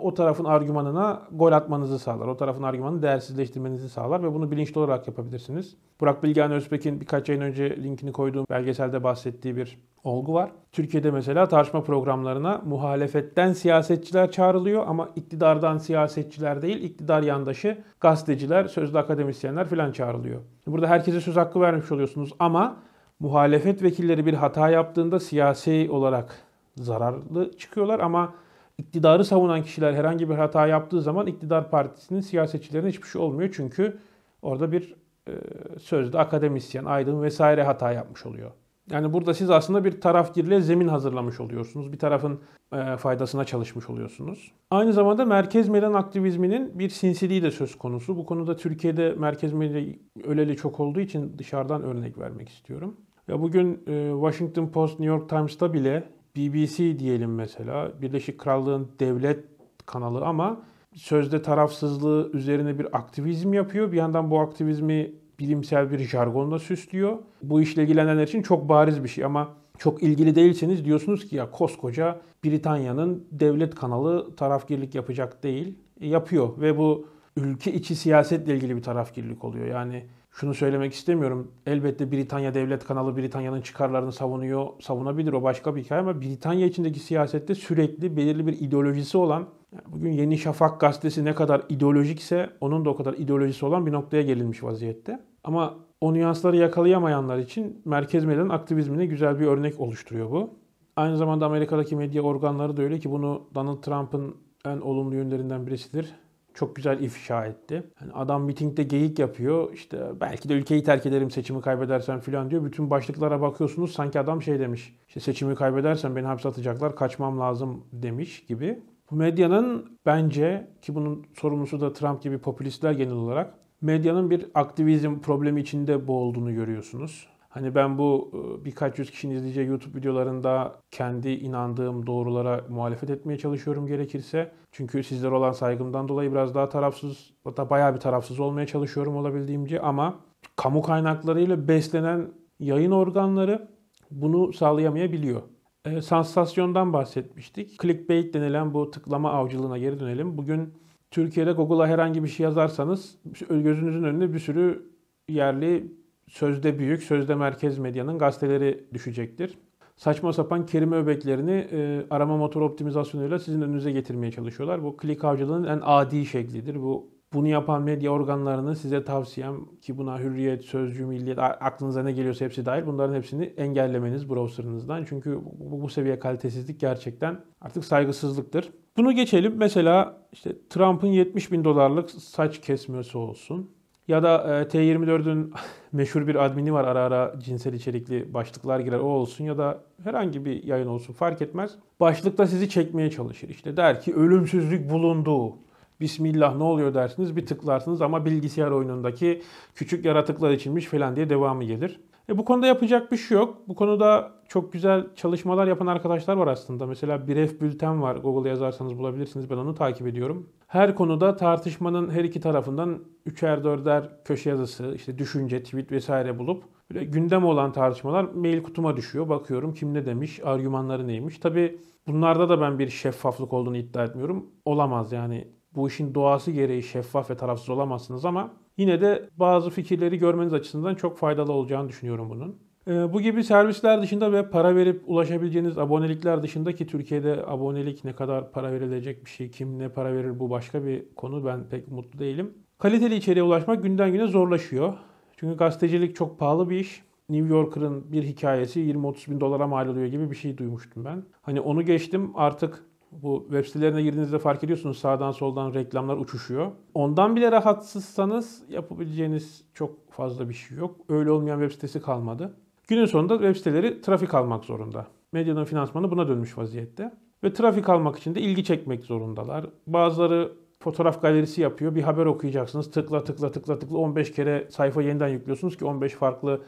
o 0.02 0.14
tarafın 0.14 0.44
argümanına 0.44 1.22
gol 1.32 1.52
atmanızı 1.52 1.98
sağlar. 1.98 2.26
O 2.26 2.36
tarafın 2.36 2.62
argümanını 2.62 3.02
değersizleştirmenizi 3.02 3.88
sağlar 3.88 4.22
ve 4.22 4.34
bunu 4.34 4.50
bilinçli 4.50 4.78
olarak 4.78 5.08
yapabilirsiniz. 5.08 5.76
Burak 6.00 6.22
Bilgehan 6.22 6.52
Özbek'in 6.52 7.00
birkaç 7.00 7.30
ayın 7.30 7.40
önce 7.40 7.82
linkini 7.82 8.12
koyduğum 8.12 8.46
belgeselde 8.50 9.04
bahsettiği 9.04 9.56
bir 9.56 9.78
olgu 10.04 10.34
var. 10.34 10.50
Türkiye'de 10.72 11.10
mesela 11.10 11.48
tartışma 11.48 11.82
programlarına 11.82 12.62
muhalefetten 12.66 13.52
siyasetçiler 13.52 14.30
çağrılıyor 14.30 14.84
ama 14.86 15.08
iktidardan 15.16 15.78
siyasetçiler 15.78 16.62
değil, 16.62 16.82
iktidar 16.82 17.22
yandaşı 17.22 17.78
gazeteciler, 18.00 18.64
sözlü 18.64 18.98
akademisyenler 18.98 19.68
falan 19.68 19.92
çağrılıyor. 19.92 20.40
Burada 20.66 20.86
herkese 20.86 21.20
söz 21.20 21.36
hakkı 21.36 21.60
vermiş 21.60 21.92
oluyorsunuz 21.92 22.32
ama 22.38 22.76
muhalefet 23.20 23.82
vekilleri 23.82 24.26
bir 24.26 24.34
hata 24.34 24.68
yaptığında 24.70 25.20
siyasi 25.20 25.88
olarak 25.90 26.38
zararlı 26.76 27.56
çıkıyorlar 27.56 28.00
ama 28.00 28.32
iktidarı 28.80 29.24
savunan 29.24 29.62
kişiler 29.62 29.94
herhangi 29.94 30.30
bir 30.30 30.34
hata 30.34 30.66
yaptığı 30.66 31.02
zaman 31.02 31.26
iktidar 31.26 31.70
partisinin 31.70 32.20
siyasetçilerine 32.20 32.88
hiçbir 32.88 33.08
şey 33.08 33.22
olmuyor. 33.22 33.50
Çünkü 33.52 33.98
orada 34.42 34.72
bir 34.72 34.94
e, 35.28 35.32
sözde 35.78 36.18
akademisyen, 36.18 36.84
aydın 36.84 37.22
vesaire 37.22 37.62
hata 37.62 37.92
yapmış 37.92 38.26
oluyor. 38.26 38.50
Yani 38.90 39.12
burada 39.12 39.34
siz 39.34 39.50
aslında 39.50 39.84
bir 39.84 40.00
tarafgirliğe 40.00 40.60
zemin 40.60 40.88
hazırlamış 40.88 41.40
oluyorsunuz. 41.40 41.92
Bir 41.92 41.98
tarafın 41.98 42.40
e, 42.72 42.96
faydasına 42.96 43.44
çalışmış 43.44 43.90
oluyorsunuz. 43.90 44.52
Aynı 44.70 44.92
zamanda 44.92 45.24
merkez 45.24 45.68
medya 45.68 45.94
aktivizminin 45.94 46.78
bir 46.78 46.88
sinsiliği 46.88 47.42
de 47.42 47.50
söz 47.50 47.78
konusu. 47.78 48.16
Bu 48.16 48.26
konuda 48.26 48.56
Türkiye'de 48.56 49.14
merkez 49.18 49.52
medya 49.52 49.94
öleli 50.24 50.56
çok 50.56 50.80
olduğu 50.80 51.00
için 51.00 51.38
dışarıdan 51.38 51.82
örnek 51.82 52.18
vermek 52.18 52.48
istiyorum. 52.48 52.96
Ya 53.28 53.40
bugün 53.40 53.82
e, 53.86 54.10
Washington 54.12 54.66
Post, 54.66 55.00
New 55.00 55.14
York 55.14 55.28
Times'ta 55.28 55.72
bile 55.72 56.19
BBC 56.36 56.98
diyelim 56.98 57.34
mesela 57.34 57.92
Birleşik 58.02 58.38
Krallığın 58.38 58.88
devlet 59.00 59.44
kanalı 59.86 60.24
ama 60.24 60.60
sözde 60.94 61.42
tarafsızlığı 61.42 62.30
üzerine 62.32 62.78
bir 62.78 62.96
aktivizm 62.96 63.52
yapıyor. 63.52 63.92
Bir 63.92 63.96
yandan 63.96 64.30
bu 64.30 64.40
aktivizmi 64.40 65.12
bilimsel 65.38 65.90
bir 65.90 65.98
jargonla 65.98 66.58
süslüyor. 66.58 67.18
Bu 67.42 67.62
işle 67.62 67.82
ilgilenenler 67.82 68.22
için 68.22 68.42
çok 68.42 68.68
bariz 68.68 69.04
bir 69.04 69.08
şey 69.08 69.24
ama 69.24 69.48
çok 69.78 70.02
ilgili 70.02 70.34
değilseniz 70.34 70.84
diyorsunuz 70.84 71.28
ki 71.28 71.36
ya 71.36 71.50
koskoca 71.50 72.20
Britanya'nın 72.44 73.26
devlet 73.32 73.74
kanalı 73.74 74.36
tarafgirlik 74.36 74.94
yapacak 74.94 75.42
değil. 75.42 75.78
E, 76.00 76.08
yapıyor 76.08 76.60
ve 76.60 76.78
bu 76.78 77.06
ülke 77.36 77.72
içi 77.72 77.96
siyasetle 77.96 78.54
ilgili 78.54 78.76
bir 78.76 78.82
tarafgirlik 78.82 79.44
oluyor. 79.44 79.66
Yani 79.66 80.06
şunu 80.30 80.54
söylemek 80.54 80.92
istemiyorum. 80.92 81.52
Elbette 81.66 82.12
Britanya 82.12 82.54
Devlet 82.54 82.84
Kanalı 82.84 83.16
Britanya'nın 83.16 83.60
çıkarlarını 83.60 84.12
savunuyor, 84.12 84.66
savunabilir 84.80 85.32
o 85.32 85.42
başka 85.42 85.76
bir 85.76 85.84
hikaye 85.84 86.00
ama 86.00 86.20
Britanya 86.20 86.66
içindeki 86.66 87.00
siyasette 87.00 87.54
sürekli 87.54 88.16
belirli 88.16 88.46
bir 88.46 88.60
ideolojisi 88.60 89.18
olan, 89.18 89.46
bugün 89.86 90.12
Yeni 90.12 90.38
Şafak 90.38 90.80
gazetesi 90.80 91.24
ne 91.24 91.34
kadar 91.34 91.62
ideolojikse 91.68 92.50
onun 92.60 92.84
da 92.84 92.90
o 92.90 92.96
kadar 92.96 93.14
ideolojisi 93.14 93.66
olan 93.66 93.86
bir 93.86 93.92
noktaya 93.92 94.22
gelinmiş 94.22 94.62
vaziyette. 94.62 95.20
Ama 95.44 95.74
o 96.00 96.14
nüansları 96.14 96.56
yakalayamayanlar 96.56 97.38
için 97.38 97.82
merkez 97.84 98.24
medyanın 98.24 98.48
aktivizmine 98.48 99.06
güzel 99.06 99.40
bir 99.40 99.46
örnek 99.46 99.80
oluşturuyor 99.80 100.30
bu. 100.30 100.50
Aynı 100.96 101.16
zamanda 101.16 101.46
Amerika'daki 101.46 101.96
medya 101.96 102.22
organları 102.22 102.76
da 102.76 102.82
öyle 102.82 102.98
ki 102.98 103.10
bunu 103.10 103.42
Donald 103.54 103.82
Trump'ın 103.82 104.36
en 104.64 104.78
olumlu 104.78 105.14
yönlerinden 105.14 105.66
birisidir 105.66 106.14
çok 106.60 106.76
güzel 106.76 107.00
ifşa 107.00 107.46
etti. 107.46 107.82
Yani 108.00 108.12
adam 108.12 108.44
mitingde 108.44 108.82
geyik 108.82 109.18
yapıyor. 109.18 109.72
İşte 109.72 110.20
belki 110.20 110.48
de 110.48 110.54
ülkeyi 110.54 110.82
terk 110.82 111.06
ederim 111.06 111.30
seçimi 111.30 111.60
kaybedersen 111.60 112.20
falan 112.20 112.50
diyor. 112.50 112.64
Bütün 112.64 112.90
başlıklara 112.90 113.40
bakıyorsunuz 113.40 113.92
sanki 113.92 114.20
adam 114.20 114.42
şey 114.42 114.60
demiş. 114.60 114.96
İşte 115.08 115.20
seçimi 115.20 115.54
kaybedersen 115.54 116.16
beni 116.16 116.26
hapse 116.26 116.48
atacaklar 116.48 116.96
kaçmam 116.96 117.40
lazım 117.40 117.84
demiş 117.92 118.46
gibi. 118.46 118.82
Bu 119.10 119.16
medyanın 119.16 119.98
bence 120.06 120.70
ki 120.82 120.94
bunun 120.94 121.26
sorumlusu 121.34 121.80
da 121.80 121.92
Trump 121.92 122.22
gibi 122.22 122.38
popülistler 122.38 122.92
genel 122.92 123.14
olarak 123.14 123.54
medyanın 123.80 124.30
bir 124.30 124.46
aktivizm 124.54 125.18
problemi 125.18 125.60
içinde 125.60 126.06
boğulduğunu 126.06 126.54
görüyorsunuz. 126.54 127.28
Hani 127.50 127.74
ben 127.74 127.98
bu 127.98 128.30
e, 128.34 128.64
birkaç 128.64 128.98
yüz 128.98 129.10
kişinin 129.10 129.34
izleyeceği 129.34 129.66
YouTube 129.66 129.98
videolarında 129.98 130.80
kendi 130.90 131.28
inandığım 131.30 132.06
doğrulara 132.06 132.64
muhalefet 132.68 133.10
etmeye 133.10 133.38
çalışıyorum 133.38 133.86
gerekirse. 133.86 134.52
Çünkü 134.72 135.02
sizlere 135.04 135.34
olan 135.34 135.52
saygımdan 135.52 136.08
dolayı 136.08 136.32
biraz 136.32 136.54
daha 136.54 136.68
tarafsız, 136.68 137.30
hatta 137.44 137.70
bayağı 137.70 137.94
bir 137.94 138.00
tarafsız 138.00 138.40
olmaya 138.40 138.66
çalışıyorum 138.66 139.16
olabildiğimce 139.16 139.80
ama 139.80 140.14
kamu 140.56 140.82
kaynaklarıyla 140.82 141.68
beslenen 141.68 142.30
yayın 142.60 142.90
organları 142.90 143.68
bunu 144.10 144.52
sağlayamayabiliyor. 144.52 145.42
E, 145.84 146.02
sansasyondan 146.02 146.92
bahsetmiştik. 146.92 147.82
Clickbait 147.82 148.34
denilen 148.34 148.74
bu 148.74 148.90
tıklama 148.90 149.30
avcılığına 149.30 149.78
geri 149.78 150.00
dönelim. 150.00 150.38
Bugün 150.38 150.74
Türkiye'de 151.10 151.52
Google'a 151.52 151.86
herhangi 151.86 152.24
bir 152.24 152.28
şey 152.28 152.44
yazarsanız 152.44 153.18
gözünüzün 153.50 154.02
önüne 154.02 154.32
bir 154.32 154.38
sürü 154.38 154.90
yerli 155.28 155.99
sözde 156.30 156.78
büyük, 156.78 157.02
sözde 157.02 157.34
merkez 157.34 157.78
medyanın 157.78 158.18
gazeteleri 158.18 158.84
düşecektir. 158.94 159.58
Saçma 159.96 160.32
sapan 160.32 160.66
kelime 160.66 160.96
öbeklerini 160.96 161.68
e, 161.72 162.06
arama 162.10 162.36
motor 162.36 162.62
optimizasyonuyla 162.62 163.38
sizin 163.38 163.62
önünüze 163.62 163.92
getirmeye 163.92 164.32
çalışıyorlar. 164.32 164.84
Bu 164.84 164.96
klik 164.96 165.24
avcılığının 165.24 165.68
en 165.68 165.80
adi 165.82 166.26
şeklidir. 166.26 166.82
Bu 166.82 167.10
bunu 167.32 167.48
yapan 167.48 167.82
medya 167.82 168.10
organlarını 168.10 168.76
size 168.76 169.04
tavsiyem 169.04 169.56
ki 169.82 169.98
buna 169.98 170.18
hürriyet, 170.18 170.64
sözcü, 170.64 171.06
milliyet, 171.06 171.38
aklınıza 171.38 172.02
ne 172.02 172.12
geliyorsa 172.12 172.44
hepsi 172.44 172.66
dahil 172.66 172.86
bunların 172.86 173.14
hepsini 173.14 173.44
engellemeniz 173.44 174.30
browserınızdan. 174.30 175.04
Çünkü 175.08 175.40
bu, 175.58 175.82
bu 175.82 175.88
seviye 175.88 176.18
kalitesizlik 176.18 176.80
gerçekten 176.80 177.40
artık 177.60 177.84
saygısızlıktır. 177.84 178.70
Bunu 178.96 179.12
geçelim. 179.12 179.54
Mesela 179.56 180.22
işte 180.32 180.68
Trump'ın 180.70 181.08
70 181.08 181.52
bin 181.52 181.64
dolarlık 181.64 182.10
saç 182.10 182.60
kesmesi 182.60 183.18
olsun. 183.18 183.70
Ya 184.10 184.22
da 184.22 184.60
e, 184.60 184.62
T24'ün 184.62 185.52
meşhur 185.92 186.26
bir 186.26 186.44
admini 186.44 186.72
var 186.72 186.84
ara 186.84 187.00
ara 187.00 187.34
cinsel 187.40 187.72
içerikli 187.72 188.34
başlıklar 188.34 188.80
girer 188.80 188.98
o 188.98 189.04
olsun 189.04 189.44
ya 189.44 189.58
da 189.58 189.80
herhangi 190.04 190.44
bir 190.44 190.64
yayın 190.64 190.86
olsun 190.86 191.12
fark 191.12 191.42
etmez. 191.42 191.70
Başlıkta 192.00 192.46
sizi 192.46 192.68
çekmeye 192.68 193.10
çalışır. 193.10 193.48
İşte 193.48 193.76
der 193.76 194.00
ki 194.00 194.14
ölümsüzlük 194.14 194.90
bulundu. 194.90 195.56
Bismillah 196.00 196.56
ne 196.56 196.62
oluyor 196.62 196.94
dersiniz 196.94 197.36
bir 197.36 197.46
tıklarsınız 197.46 198.02
ama 198.02 198.24
bilgisayar 198.24 198.70
oyunundaki 198.70 199.42
küçük 199.74 200.04
yaratıklar 200.04 200.50
içinmiş 200.50 200.86
falan 200.86 201.16
diye 201.16 201.30
devamı 201.30 201.64
gelir. 201.64 202.00
E 202.30 202.38
bu 202.38 202.44
konuda 202.44 202.66
yapacak 202.66 203.12
bir 203.12 203.16
şey 203.16 203.38
yok. 203.38 203.58
Bu 203.68 203.74
konuda 203.74 204.32
çok 204.48 204.72
güzel 204.72 205.14
çalışmalar 205.14 205.66
yapan 205.66 205.86
arkadaşlar 205.86 206.36
var 206.36 206.46
aslında. 206.46 206.86
Mesela 206.86 207.28
Biref 207.28 207.60
Bülten 207.60 208.02
var. 208.02 208.16
Google'a 208.16 208.48
yazarsanız 208.48 208.98
bulabilirsiniz. 208.98 209.50
Ben 209.50 209.56
onu 209.56 209.74
takip 209.74 210.06
ediyorum. 210.06 210.48
Her 210.66 210.94
konuda 210.94 211.36
tartışmanın 211.36 212.10
her 212.10 212.24
iki 212.24 212.40
tarafından 212.40 212.98
üçer 213.26 213.64
dörder 213.64 214.24
köşe 214.24 214.50
yazısı, 214.50 214.92
işte 214.96 215.18
düşünce, 215.18 215.62
tweet 215.62 215.92
vesaire 215.92 216.38
bulup 216.38 216.64
böyle 216.90 217.04
gündem 217.04 217.44
olan 217.44 217.72
tartışmalar 217.72 218.24
mail 218.24 218.62
kutuma 218.62 218.96
düşüyor. 218.96 219.28
Bakıyorum 219.28 219.74
kim 219.74 219.94
ne 219.94 220.06
demiş, 220.06 220.40
argümanları 220.44 221.08
neymiş. 221.08 221.38
Tabi 221.38 221.78
bunlarda 222.06 222.48
da 222.48 222.60
ben 222.60 222.78
bir 222.78 222.88
şeffaflık 222.88 223.52
olduğunu 223.52 223.76
iddia 223.76 224.04
etmiyorum. 224.04 224.46
Olamaz 224.64 225.12
yani. 225.12 225.48
Bu 225.74 225.88
işin 225.88 226.14
doğası 226.14 226.50
gereği 226.50 226.82
şeffaf 226.82 227.30
ve 227.30 227.36
tarafsız 227.36 227.68
olamazsınız 227.68 228.24
ama 228.24 228.50
yine 228.80 229.00
de 229.00 229.28
bazı 229.36 229.70
fikirleri 229.70 230.18
görmeniz 230.18 230.52
açısından 230.54 230.94
çok 230.94 231.18
faydalı 231.18 231.52
olacağını 231.52 231.88
düşünüyorum 231.88 232.30
bunun. 232.30 232.58
Ee, 232.88 233.12
bu 233.12 233.20
gibi 233.20 233.44
servisler 233.44 234.02
dışında 234.02 234.32
ve 234.32 234.50
para 234.50 234.76
verip 234.76 235.02
ulaşabileceğiniz 235.06 235.78
abonelikler 235.78 236.42
dışında 236.42 236.74
ki 236.74 236.86
Türkiye'de 236.86 237.44
abonelik 237.46 238.04
ne 238.04 238.12
kadar 238.12 238.52
para 238.52 238.72
verilecek 238.72 239.24
bir 239.24 239.30
şey, 239.30 239.50
kim 239.50 239.78
ne 239.78 239.88
para 239.88 240.14
verir 240.14 240.38
bu 240.38 240.50
başka 240.50 240.84
bir 240.84 241.14
konu. 241.16 241.44
Ben 241.44 241.68
pek 241.68 241.88
mutlu 241.88 242.18
değilim. 242.18 242.54
Kaliteli 242.78 243.14
içeriğe 243.14 243.42
ulaşmak 243.42 243.82
günden 243.82 244.12
güne 244.12 244.26
zorlaşıyor. 244.26 244.94
Çünkü 245.36 245.56
gazetecilik 245.56 246.16
çok 246.16 246.38
pahalı 246.38 246.70
bir 246.70 246.78
iş. 246.78 247.02
New 247.28 247.48
Yorker'ın 247.48 248.12
bir 248.12 248.22
hikayesi 248.22 248.80
20-30 248.80 249.30
bin 249.30 249.40
dolara 249.40 249.66
mal 249.66 249.88
oluyor 249.88 250.06
gibi 250.06 250.30
bir 250.30 250.36
şey 250.36 250.58
duymuştum 250.58 251.04
ben. 251.04 251.22
Hani 251.42 251.60
onu 251.60 251.82
geçtim 251.82 252.30
artık 252.34 252.84
bu 253.12 253.42
web 253.50 253.64
sitelerine 253.64 254.02
girdiğinizde 254.02 254.38
fark 254.38 254.64
ediyorsunuz 254.64 254.98
sağdan 254.98 255.32
soldan 255.32 255.74
reklamlar 255.74 256.16
uçuşuyor. 256.16 256.70
Ondan 256.94 257.36
bile 257.36 257.52
rahatsızsanız 257.52 258.62
yapabileceğiniz 258.68 259.64
çok 259.74 260.12
fazla 260.12 260.48
bir 260.48 260.54
şey 260.54 260.78
yok. 260.78 260.96
Öyle 261.08 261.30
olmayan 261.30 261.60
web 261.60 261.72
sitesi 261.72 262.02
kalmadı. 262.02 262.54
Günün 262.88 263.06
sonunda 263.06 263.34
web 263.34 263.56
siteleri 263.56 264.00
trafik 264.00 264.34
almak 264.34 264.64
zorunda. 264.64 265.06
Medyanın 265.32 265.64
finansmanı 265.64 266.10
buna 266.10 266.28
dönmüş 266.28 266.58
vaziyette. 266.58 267.12
Ve 267.44 267.52
trafik 267.52 267.88
almak 267.88 268.18
için 268.18 268.34
de 268.34 268.40
ilgi 268.40 268.64
çekmek 268.64 269.04
zorundalar. 269.04 269.66
Bazıları 269.86 270.52
fotoğraf 270.80 271.22
galerisi 271.22 271.60
yapıyor. 271.60 271.94
Bir 271.94 272.02
haber 272.02 272.26
okuyacaksınız. 272.26 272.90
Tıkla 272.90 273.24
tıkla 273.24 273.50
tıkla 273.50 273.78
tıkla 273.78 273.98
15 273.98 274.32
kere 274.32 274.68
sayfa 274.70 275.02
yeniden 275.02 275.28
yüklüyorsunuz 275.28 275.76
ki 275.76 275.84
15 275.84 276.12
farklı 276.12 276.60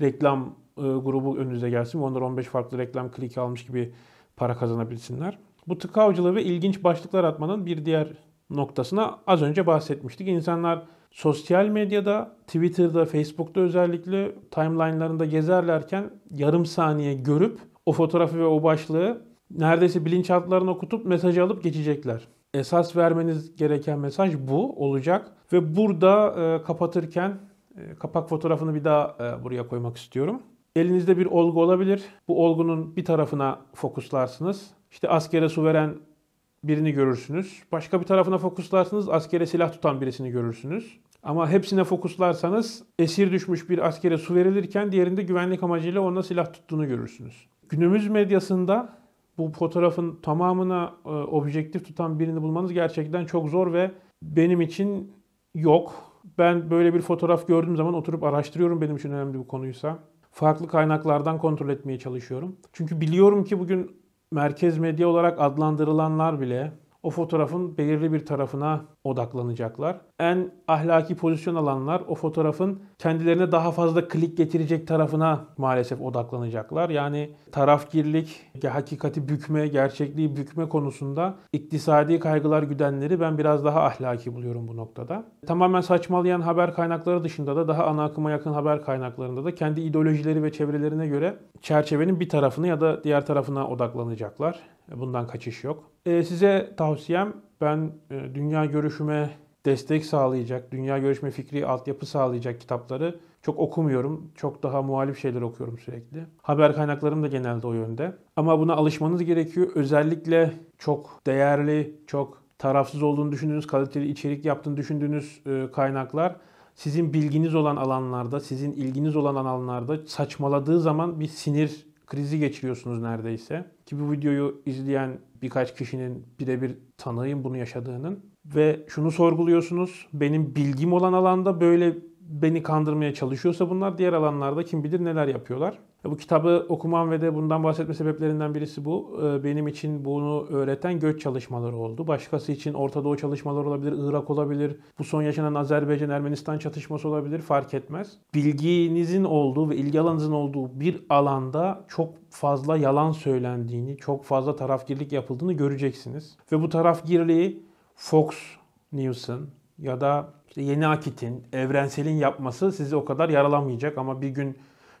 reklam 0.00 0.54
e, 0.76 0.82
grubu 0.82 1.36
önünüze 1.36 1.70
gelsin. 1.70 2.00
Onlar 2.00 2.20
15 2.20 2.46
farklı 2.46 2.78
reklam 2.78 3.10
kliki 3.10 3.40
almış 3.40 3.66
gibi 3.66 3.94
para 4.36 4.56
kazanabilsinler. 4.56 5.38
Bu 5.68 5.78
tık 5.78 5.98
avcılığı 5.98 6.34
ve 6.34 6.44
ilginç 6.44 6.84
başlıklar 6.84 7.24
atmanın 7.24 7.66
bir 7.66 7.84
diğer 7.84 8.08
noktasına 8.50 9.18
az 9.26 9.42
önce 9.42 9.66
bahsetmiştik. 9.66 10.28
İnsanlar 10.28 10.82
sosyal 11.10 11.66
medyada, 11.66 12.36
Twitter'da, 12.46 13.04
Facebook'ta 13.04 13.60
özellikle 13.60 14.34
timeline'larında 14.50 15.24
gezerlerken 15.24 16.10
yarım 16.30 16.66
saniye 16.66 17.14
görüp 17.14 17.58
o 17.86 17.92
fotoğrafı 17.92 18.38
ve 18.38 18.44
o 18.44 18.62
başlığı 18.62 19.22
neredeyse 19.50 20.04
bilinçaltlarına 20.04 20.70
okutup 20.70 21.06
mesajı 21.06 21.44
alıp 21.44 21.62
geçecekler. 21.62 22.28
Esas 22.54 22.96
vermeniz 22.96 23.56
gereken 23.56 23.98
mesaj 23.98 24.34
bu 24.38 24.84
olacak 24.84 25.32
ve 25.52 25.76
burada 25.76 26.34
e, 26.38 26.62
kapatırken 26.62 27.38
e, 27.76 27.94
kapak 27.94 28.28
fotoğrafını 28.28 28.74
bir 28.74 28.84
daha 28.84 29.16
e, 29.20 29.44
buraya 29.44 29.68
koymak 29.68 29.96
istiyorum. 29.96 30.42
Elinizde 30.76 31.18
bir 31.18 31.26
olgu 31.26 31.62
olabilir. 31.62 32.02
Bu 32.28 32.44
olgunun 32.44 32.96
bir 32.96 33.04
tarafına 33.04 33.58
fokuslarsınız. 33.74 34.70
İşte 34.90 35.08
askere 35.08 35.48
su 35.48 35.64
veren 35.64 35.94
birini 36.64 36.92
görürsünüz. 36.92 37.62
Başka 37.72 38.00
bir 38.00 38.06
tarafına 38.06 38.38
fokuslarsınız 38.38 39.08
askere 39.08 39.46
silah 39.46 39.72
tutan 39.72 40.00
birisini 40.00 40.30
görürsünüz. 40.30 41.00
Ama 41.22 41.50
hepsine 41.50 41.84
fokuslarsanız 41.84 42.82
esir 42.98 43.32
düşmüş 43.32 43.70
bir 43.70 43.86
askere 43.88 44.18
su 44.18 44.34
verilirken 44.34 44.92
diğerinde 44.92 45.22
güvenlik 45.22 45.62
amacıyla 45.62 46.00
ona 46.00 46.22
silah 46.22 46.52
tuttuğunu 46.52 46.88
görürsünüz. 46.88 47.46
Günümüz 47.68 48.08
medyasında 48.08 49.00
bu 49.38 49.52
fotoğrafın 49.52 50.18
tamamına 50.22 50.94
e, 51.04 51.08
objektif 51.08 51.86
tutan 51.86 52.18
birini 52.18 52.42
bulmanız 52.42 52.72
gerçekten 52.72 53.24
çok 53.24 53.48
zor 53.48 53.72
ve 53.72 53.90
benim 54.22 54.60
için 54.60 55.12
yok. 55.54 55.94
Ben 56.38 56.70
böyle 56.70 56.94
bir 56.94 57.00
fotoğraf 57.00 57.46
gördüğüm 57.46 57.76
zaman 57.76 57.94
oturup 57.94 58.22
araştırıyorum 58.24 58.80
benim 58.80 58.96
için 58.96 59.10
önemli 59.10 59.38
bir 59.38 59.48
konuysa. 59.48 59.98
Farklı 60.30 60.68
kaynaklardan 60.68 61.38
kontrol 61.38 61.68
etmeye 61.68 61.98
çalışıyorum. 61.98 62.56
Çünkü 62.72 63.00
biliyorum 63.00 63.44
ki 63.44 63.58
bugün 63.58 63.99
merkez 64.32 64.78
medya 64.78 65.08
olarak 65.08 65.40
adlandırılanlar 65.40 66.40
bile 66.40 66.72
o 67.02 67.10
fotoğrafın 67.10 67.78
belirli 67.78 68.12
bir 68.12 68.26
tarafına 68.26 68.84
odaklanacaklar. 69.04 70.00
En 70.18 70.50
ahlaki 70.68 71.16
pozisyon 71.16 71.54
alanlar 71.54 72.02
o 72.08 72.14
fotoğrafın 72.14 72.82
kendilerine 72.98 73.52
daha 73.52 73.72
fazla 73.72 74.08
klik 74.08 74.36
getirecek 74.36 74.86
tarafına 74.86 75.44
maalesef 75.58 76.00
odaklanacaklar. 76.00 76.90
Yani 76.90 77.30
tarafgirlik, 77.52 78.46
hakikati 78.68 79.28
bükme, 79.28 79.68
gerçekliği 79.68 80.36
bükme 80.36 80.68
konusunda 80.68 81.34
iktisadi 81.52 82.20
kaygılar 82.20 82.62
güdenleri 82.62 83.20
ben 83.20 83.38
biraz 83.38 83.64
daha 83.64 83.82
ahlaki 83.82 84.34
buluyorum 84.34 84.68
bu 84.68 84.76
noktada. 84.76 85.24
Tamamen 85.46 85.80
saçmalayan 85.80 86.40
haber 86.40 86.74
kaynakları 86.74 87.24
dışında 87.24 87.56
da 87.56 87.68
daha 87.68 87.86
ana 87.86 88.04
akıma 88.04 88.30
yakın 88.30 88.52
haber 88.52 88.82
kaynaklarında 88.82 89.44
da 89.44 89.54
kendi 89.54 89.80
ideolojileri 89.80 90.42
ve 90.42 90.52
çevrelerine 90.52 91.06
göre 91.06 91.36
çerçevenin 91.62 92.20
bir 92.20 92.28
tarafını 92.28 92.68
ya 92.68 92.80
da 92.80 93.04
diğer 93.04 93.26
tarafına 93.26 93.68
odaklanacaklar. 93.68 94.60
Bundan 94.96 95.26
kaçış 95.26 95.64
yok. 95.64 95.90
E, 96.06 96.22
size 96.22 96.74
tavsiyem 96.76 97.32
ben 97.60 97.92
e, 98.10 98.34
dünya 98.34 98.64
görüşüme 98.64 99.30
destek 99.64 100.04
sağlayacak, 100.04 100.72
dünya 100.72 100.98
görüşme 100.98 101.30
fikri 101.30 101.66
altyapı 101.66 102.06
sağlayacak 102.06 102.60
kitapları 102.60 103.20
çok 103.42 103.58
okumuyorum. 103.58 104.30
Çok 104.34 104.62
daha 104.62 104.82
muhalif 104.82 105.18
şeyler 105.18 105.42
okuyorum 105.42 105.78
sürekli. 105.78 106.26
Haber 106.42 106.74
kaynaklarım 106.74 107.22
da 107.22 107.26
genelde 107.26 107.66
o 107.66 107.72
yönde. 107.72 108.16
Ama 108.36 108.60
buna 108.60 108.74
alışmanız 108.74 109.24
gerekiyor. 109.24 109.70
Özellikle 109.74 110.52
çok 110.78 111.20
değerli, 111.26 111.96
çok 112.06 112.42
tarafsız 112.58 113.02
olduğunu 113.02 113.32
düşündüğünüz, 113.32 113.66
kaliteli 113.66 114.08
içerik 114.08 114.44
yaptığını 114.44 114.76
düşündüğünüz 114.76 115.40
e, 115.46 115.70
kaynaklar 115.72 116.36
sizin 116.74 117.12
bilginiz 117.12 117.54
olan 117.54 117.76
alanlarda, 117.76 118.40
sizin 118.40 118.72
ilginiz 118.72 119.16
olan 119.16 119.34
alanlarda 119.34 120.06
saçmaladığı 120.06 120.80
zaman 120.80 121.20
bir 121.20 121.26
sinir 121.26 121.86
krizi 122.10 122.38
geçiriyorsunuz 122.38 123.02
neredeyse. 123.02 123.66
Ki 123.86 124.00
bu 124.00 124.12
videoyu 124.12 124.62
izleyen 124.66 125.18
birkaç 125.42 125.76
kişinin 125.76 126.26
birebir 126.40 126.78
tanıyım 126.96 127.44
bunu 127.44 127.56
yaşadığının. 127.56 128.24
Ve 128.44 128.80
şunu 128.88 129.10
sorguluyorsunuz. 129.10 130.06
Benim 130.12 130.54
bilgim 130.54 130.92
olan 130.92 131.12
alanda 131.12 131.60
böyle 131.60 131.94
beni 132.20 132.62
kandırmaya 132.62 133.14
çalışıyorsa 133.14 133.70
bunlar 133.70 133.98
diğer 133.98 134.12
alanlarda 134.12 134.64
kim 134.64 134.84
bilir 134.84 135.04
neler 135.04 135.26
yapıyorlar. 135.26 135.78
Bu 136.04 136.16
kitabı 136.16 136.66
okumam 136.68 137.10
ve 137.10 137.20
de 137.20 137.34
bundan 137.34 137.64
bahsetme 137.64 137.94
sebeplerinden 137.94 138.54
birisi 138.54 138.84
bu. 138.84 139.20
Ee, 139.22 139.44
benim 139.44 139.68
için 139.68 140.04
bunu 140.04 140.46
öğreten 140.50 141.00
göç 141.00 141.22
çalışmaları 141.22 141.76
oldu. 141.76 142.06
Başkası 142.06 142.52
için 142.52 142.74
Orta 142.74 143.04
Doğu 143.04 143.16
çalışmaları 143.16 143.68
olabilir, 143.68 143.94
Irak 144.08 144.30
olabilir, 144.30 144.76
bu 144.98 145.04
son 145.04 145.22
yaşanan 145.22 145.54
Azerbaycan-Ermenistan 145.54 146.58
çatışması 146.58 147.08
olabilir 147.08 147.38
fark 147.38 147.74
etmez. 147.74 148.12
Bilginizin 148.34 149.24
olduğu 149.24 149.70
ve 149.70 149.76
ilgi 149.76 150.00
alanınızın 150.00 150.32
olduğu 150.32 150.80
bir 150.80 151.02
alanda 151.10 151.84
çok 151.88 152.14
fazla 152.30 152.76
yalan 152.76 153.12
söylendiğini, 153.12 153.96
çok 153.96 154.24
fazla 154.24 154.56
tarafgirlik 154.56 155.12
yapıldığını 155.12 155.52
göreceksiniz. 155.52 156.36
Ve 156.52 156.62
bu 156.62 156.68
tarafgirliği 156.68 157.62
Fox 157.94 158.34
News'ın 158.92 159.50
ya 159.78 160.00
da 160.00 160.28
işte 160.48 160.62
Yeni 160.62 160.86
Akit'in, 160.86 161.42
Evrensel'in 161.52 162.14
yapması 162.14 162.72
sizi 162.72 162.96
o 162.96 163.04
kadar 163.04 163.28
yaralamayacak 163.28 163.98
ama 163.98 164.22
bir 164.22 164.28
gün 164.28 164.56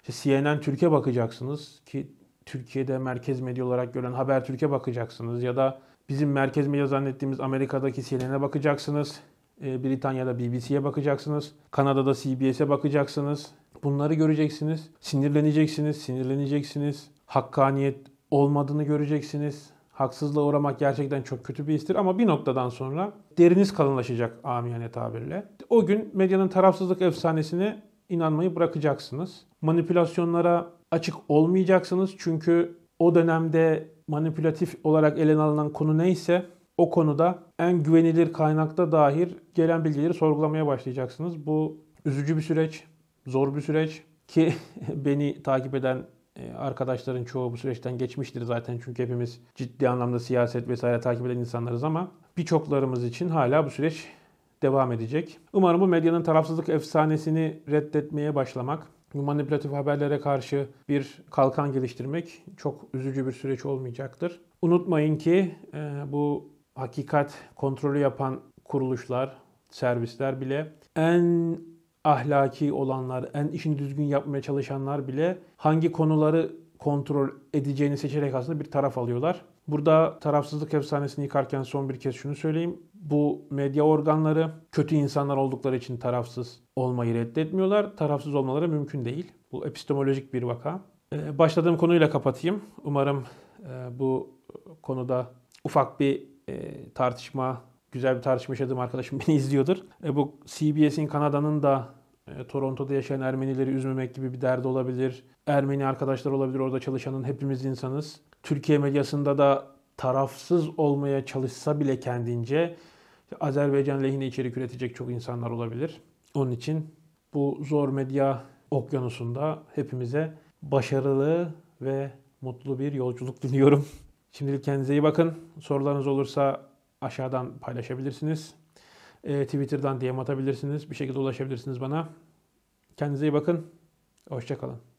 işte 0.08 0.12
CNN 0.22 0.60
Türkiye 0.60 0.90
bakacaksınız 0.90 1.80
ki 1.86 2.10
Türkiye'de 2.46 2.98
merkez 2.98 3.40
medya 3.40 3.66
olarak 3.66 3.94
gören 3.94 4.12
Haber 4.12 4.44
Türkiye 4.44 4.70
bakacaksınız 4.70 5.42
ya 5.42 5.56
da 5.56 5.80
bizim 6.08 6.32
merkez 6.32 6.68
medya 6.68 6.86
zannettiğimiz 6.86 7.40
Amerika'daki 7.40 8.02
CNN'e 8.02 8.40
bakacaksınız. 8.40 9.20
E, 9.64 9.84
Britanya'da 9.84 10.38
BBC'ye 10.38 10.84
bakacaksınız. 10.84 11.52
Kanada'da 11.70 12.14
CBS'e 12.14 12.68
bakacaksınız. 12.68 13.50
Bunları 13.82 14.14
göreceksiniz. 14.14 14.90
Sinirleneceksiniz, 15.00 16.02
sinirleneceksiniz. 16.02 17.10
Hakkaniyet 17.26 17.98
olmadığını 18.30 18.82
göreceksiniz. 18.82 19.70
Haksızlığa 19.92 20.44
uğramak 20.44 20.78
gerçekten 20.78 21.22
çok 21.22 21.44
kötü 21.44 21.68
bir 21.68 21.74
histir 21.74 21.94
ama 21.94 22.18
bir 22.18 22.26
noktadan 22.26 22.68
sonra 22.68 23.12
deriniz 23.38 23.74
kalınlaşacak 23.74 24.36
amiyane 24.44 24.90
tabirle. 24.90 25.46
O 25.68 25.86
gün 25.86 26.10
medyanın 26.14 26.48
tarafsızlık 26.48 27.02
efsanesine 27.02 27.82
inanmayı 28.10 28.56
bırakacaksınız. 28.56 29.46
Manipülasyonlara 29.62 30.66
açık 30.90 31.14
olmayacaksınız 31.28 32.14
çünkü 32.18 32.78
o 32.98 33.14
dönemde 33.14 33.88
manipülatif 34.08 34.74
olarak 34.84 35.18
ele 35.18 35.36
alınan 35.36 35.72
konu 35.72 35.98
neyse 35.98 36.46
o 36.76 36.90
konuda 36.90 37.38
en 37.58 37.82
güvenilir 37.82 38.32
kaynakta 38.32 38.92
dahil 38.92 39.28
gelen 39.54 39.84
bilgileri 39.84 40.14
sorgulamaya 40.14 40.66
başlayacaksınız. 40.66 41.46
Bu 41.46 41.76
üzücü 42.04 42.36
bir 42.36 42.42
süreç, 42.42 42.84
zor 43.26 43.56
bir 43.56 43.60
süreç 43.60 44.02
ki 44.28 44.54
beni 44.94 45.42
takip 45.42 45.74
eden 45.74 46.02
e, 46.36 46.52
arkadaşların 46.52 47.24
çoğu 47.24 47.52
bu 47.52 47.56
süreçten 47.56 47.98
geçmiştir 47.98 48.42
zaten 48.42 48.80
çünkü 48.84 49.02
hepimiz 49.02 49.40
ciddi 49.54 49.88
anlamda 49.88 50.18
siyaset 50.18 50.68
vesaire 50.68 51.00
takip 51.00 51.26
eden 51.26 51.38
insanlarız 51.38 51.84
ama 51.84 52.10
birçoklarımız 52.36 53.04
için 53.04 53.28
hala 53.28 53.66
bu 53.66 53.70
süreç 53.70 54.06
devam 54.62 54.92
edecek. 54.92 55.38
Umarım 55.52 55.80
bu 55.80 55.86
medyanın 55.86 56.22
tarafsızlık 56.22 56.68
efsanesini 56.68 57.62
reddetmeye 57.70 58.34
başlamak, 58.34 58.86
bu 59.14 59.22
manipülatif 59.22 59.72
haberlere 59.72 60.20
karşı 60.20 60.68
bir 60.88 61.22
kalkan 61.30 61.72
geliştirmek 61.72 62.44
çok 62.56 62.86
üzücü 62.94 63.26
bir 63.26 63.32
süreç 63.32 63.66
olmayacaktır. 63.66 64.40
Unutmayın 64.62 65.16
ki 65.16 65.54
e, 65.74 66.12
bu 66.12 66.48
hakikat 66.74 67.34
kontrolü 67.54 67.98
yapan 67.98 68.40
kuruluşlar, 68.64 69.36
servisler 69.70 70.40
bile 70.40 70.72
en 70.96 71.58
ahlaki 72.04 72.72
olanlar, 72.72 73.30
en 73.34 73.48
işini 73.48 73.78
düzgün 73.78 74.04
yapmaya 74.04 74.42
çalışanlar 74.42 75.08
bile 75.08 75.38
hangi 75.56 75.92
konuları 75.92 76.52
kontrol 76.78 77.28
edeceğini 77.54 77.96
seçerek 77.96 78.34
aslında 78.34 78.60
bir 78.60 78.70
taraf 78.70 78.98
alıyorlar. 78.98 79.40
Burada 79.70 80.18
tarafsızlık 80.18 80.74
efsanesini 80.74 81.24
yıkarken 81.24 81.62
son 81.62 81.88
bir 81.88 82.00
kez 82.00 82.14
şunu 82.14 82.34
söyleyeyim. 82.34 82.80
Bu 82.94 83.46
medya 83.50 83.82
organları 83.82 84.50
kötü 84.72 84.94
insanlar 84.94 85.36
oldukları 85.36 85.76
için 85.76 85.96
tarafsız 85.96 86.60
olmayı 86.76 87.14
reddetmiyorlar. 87.14 87.96
Tarafsız 87.96 88.34
olmaları 88.34 88.68
mümkün 88.68 89.04
değil. 89.04 89.32
Bu 89.52 89.66
epistemolojik 89.66 90.34
bir 90.34 90.42
vaka. 90.42 90.80
Ee, 91.14 91.38
başladığım 91.38 91.76
konuyla 91.76 92.10
kapatayım. 92.10 92.62
Umarım 92.84 93.24
e, 93.60 93.98
bu 93.98 94.30
konuda 94.82 95.26
ufak 95.64 96.00
bir 96.00 96.22
e, 96.48 96.84
tartışma, 96.92 97.60
güzel 97.92 98.16
bir 98.16 98.22
tartışma 98.22 98.52
yaşadığım 98.52 98.78
arkadaşım 98.78 99.18
beni 99.28 99.36
izliyordur. 99.36 99.76
E, 100.04 100.16
bu 100.16 100.34
CBS'in 100.46 101.06
Kanada'nın 101.06 101.62
da 101.62 101.88
Toronto'da 102.48 102.94
yaşayan 102.94 103.20
Ermenileri 103.20 103.70
üzmemek 103.70 104.14
gibi 104.14 104.32
bir 104.32 104.40
derdi 104.40 104.68
olabilir. 104.68 105.24
Ermeni 105.46 105.86
arkadaşlar 105.86 106.32
olabilir 106.32 106.58
orada 106.58 106.80
çalışanın 106.80 107.24
hepimiz 107.24 107.64
insanız. 107.64 108.20
Türkiye 108.42 108.78
medyasında 108.78 109.38
da 109.38 109.66
tarafsız 109.96 110.78
olmaya 110.78 111.26
çalışsa 111.26 111.80
bile 111.80 112.00
kendince 112.00 112.76
Azerbaycan 113.40 114.02
lehine 114.02 114.26
içerik 114.26 114.56
üretecek 114.56 114.96
çok 114.96 115.10
insanlar 115.10 115.50
olabilir. 115.50 116.00
Onun 116.34 116.50
için 116.50 116.94
bu 117.34 117.58
zor 117.62 117.88
medya 117.88 118.44
okyanusunda 118.70 119.62
hepimize 119.74 120.34
başarılı 120.62 121.54
ve 121.80 122.10
mutlu 122.40 122.78
bir 122.78 122.92
yolculuk 122.92 123.42
diliyorum. 123.42 123.86
Şimdilik 124.32 124.64
kendinize 124.64 124.94
iyi 124.94 125.02
bakın. 125.02 125.38
Sorularınız 125.60 126.06
olursa 126.06 126.66
aşağıdan 127.00 127.58
paylaşabilirsiniz. 127.58 128.54
E, 129.24 129.44
Twitter'dan 129.44 130.00
DM 130.00 130.18
atabilirsiniz. 130.18 130.90
Bir 130.90 130.94
şekilde 130.94 131.18
ulaşabilirsiniz 131.18 131.80
bana. 131.80 132.08
Kendinize 132.96 133.26
iyi 133.26 133.32
bakın. 133.32 133.66
Hoşçakalın. 134.28 134.89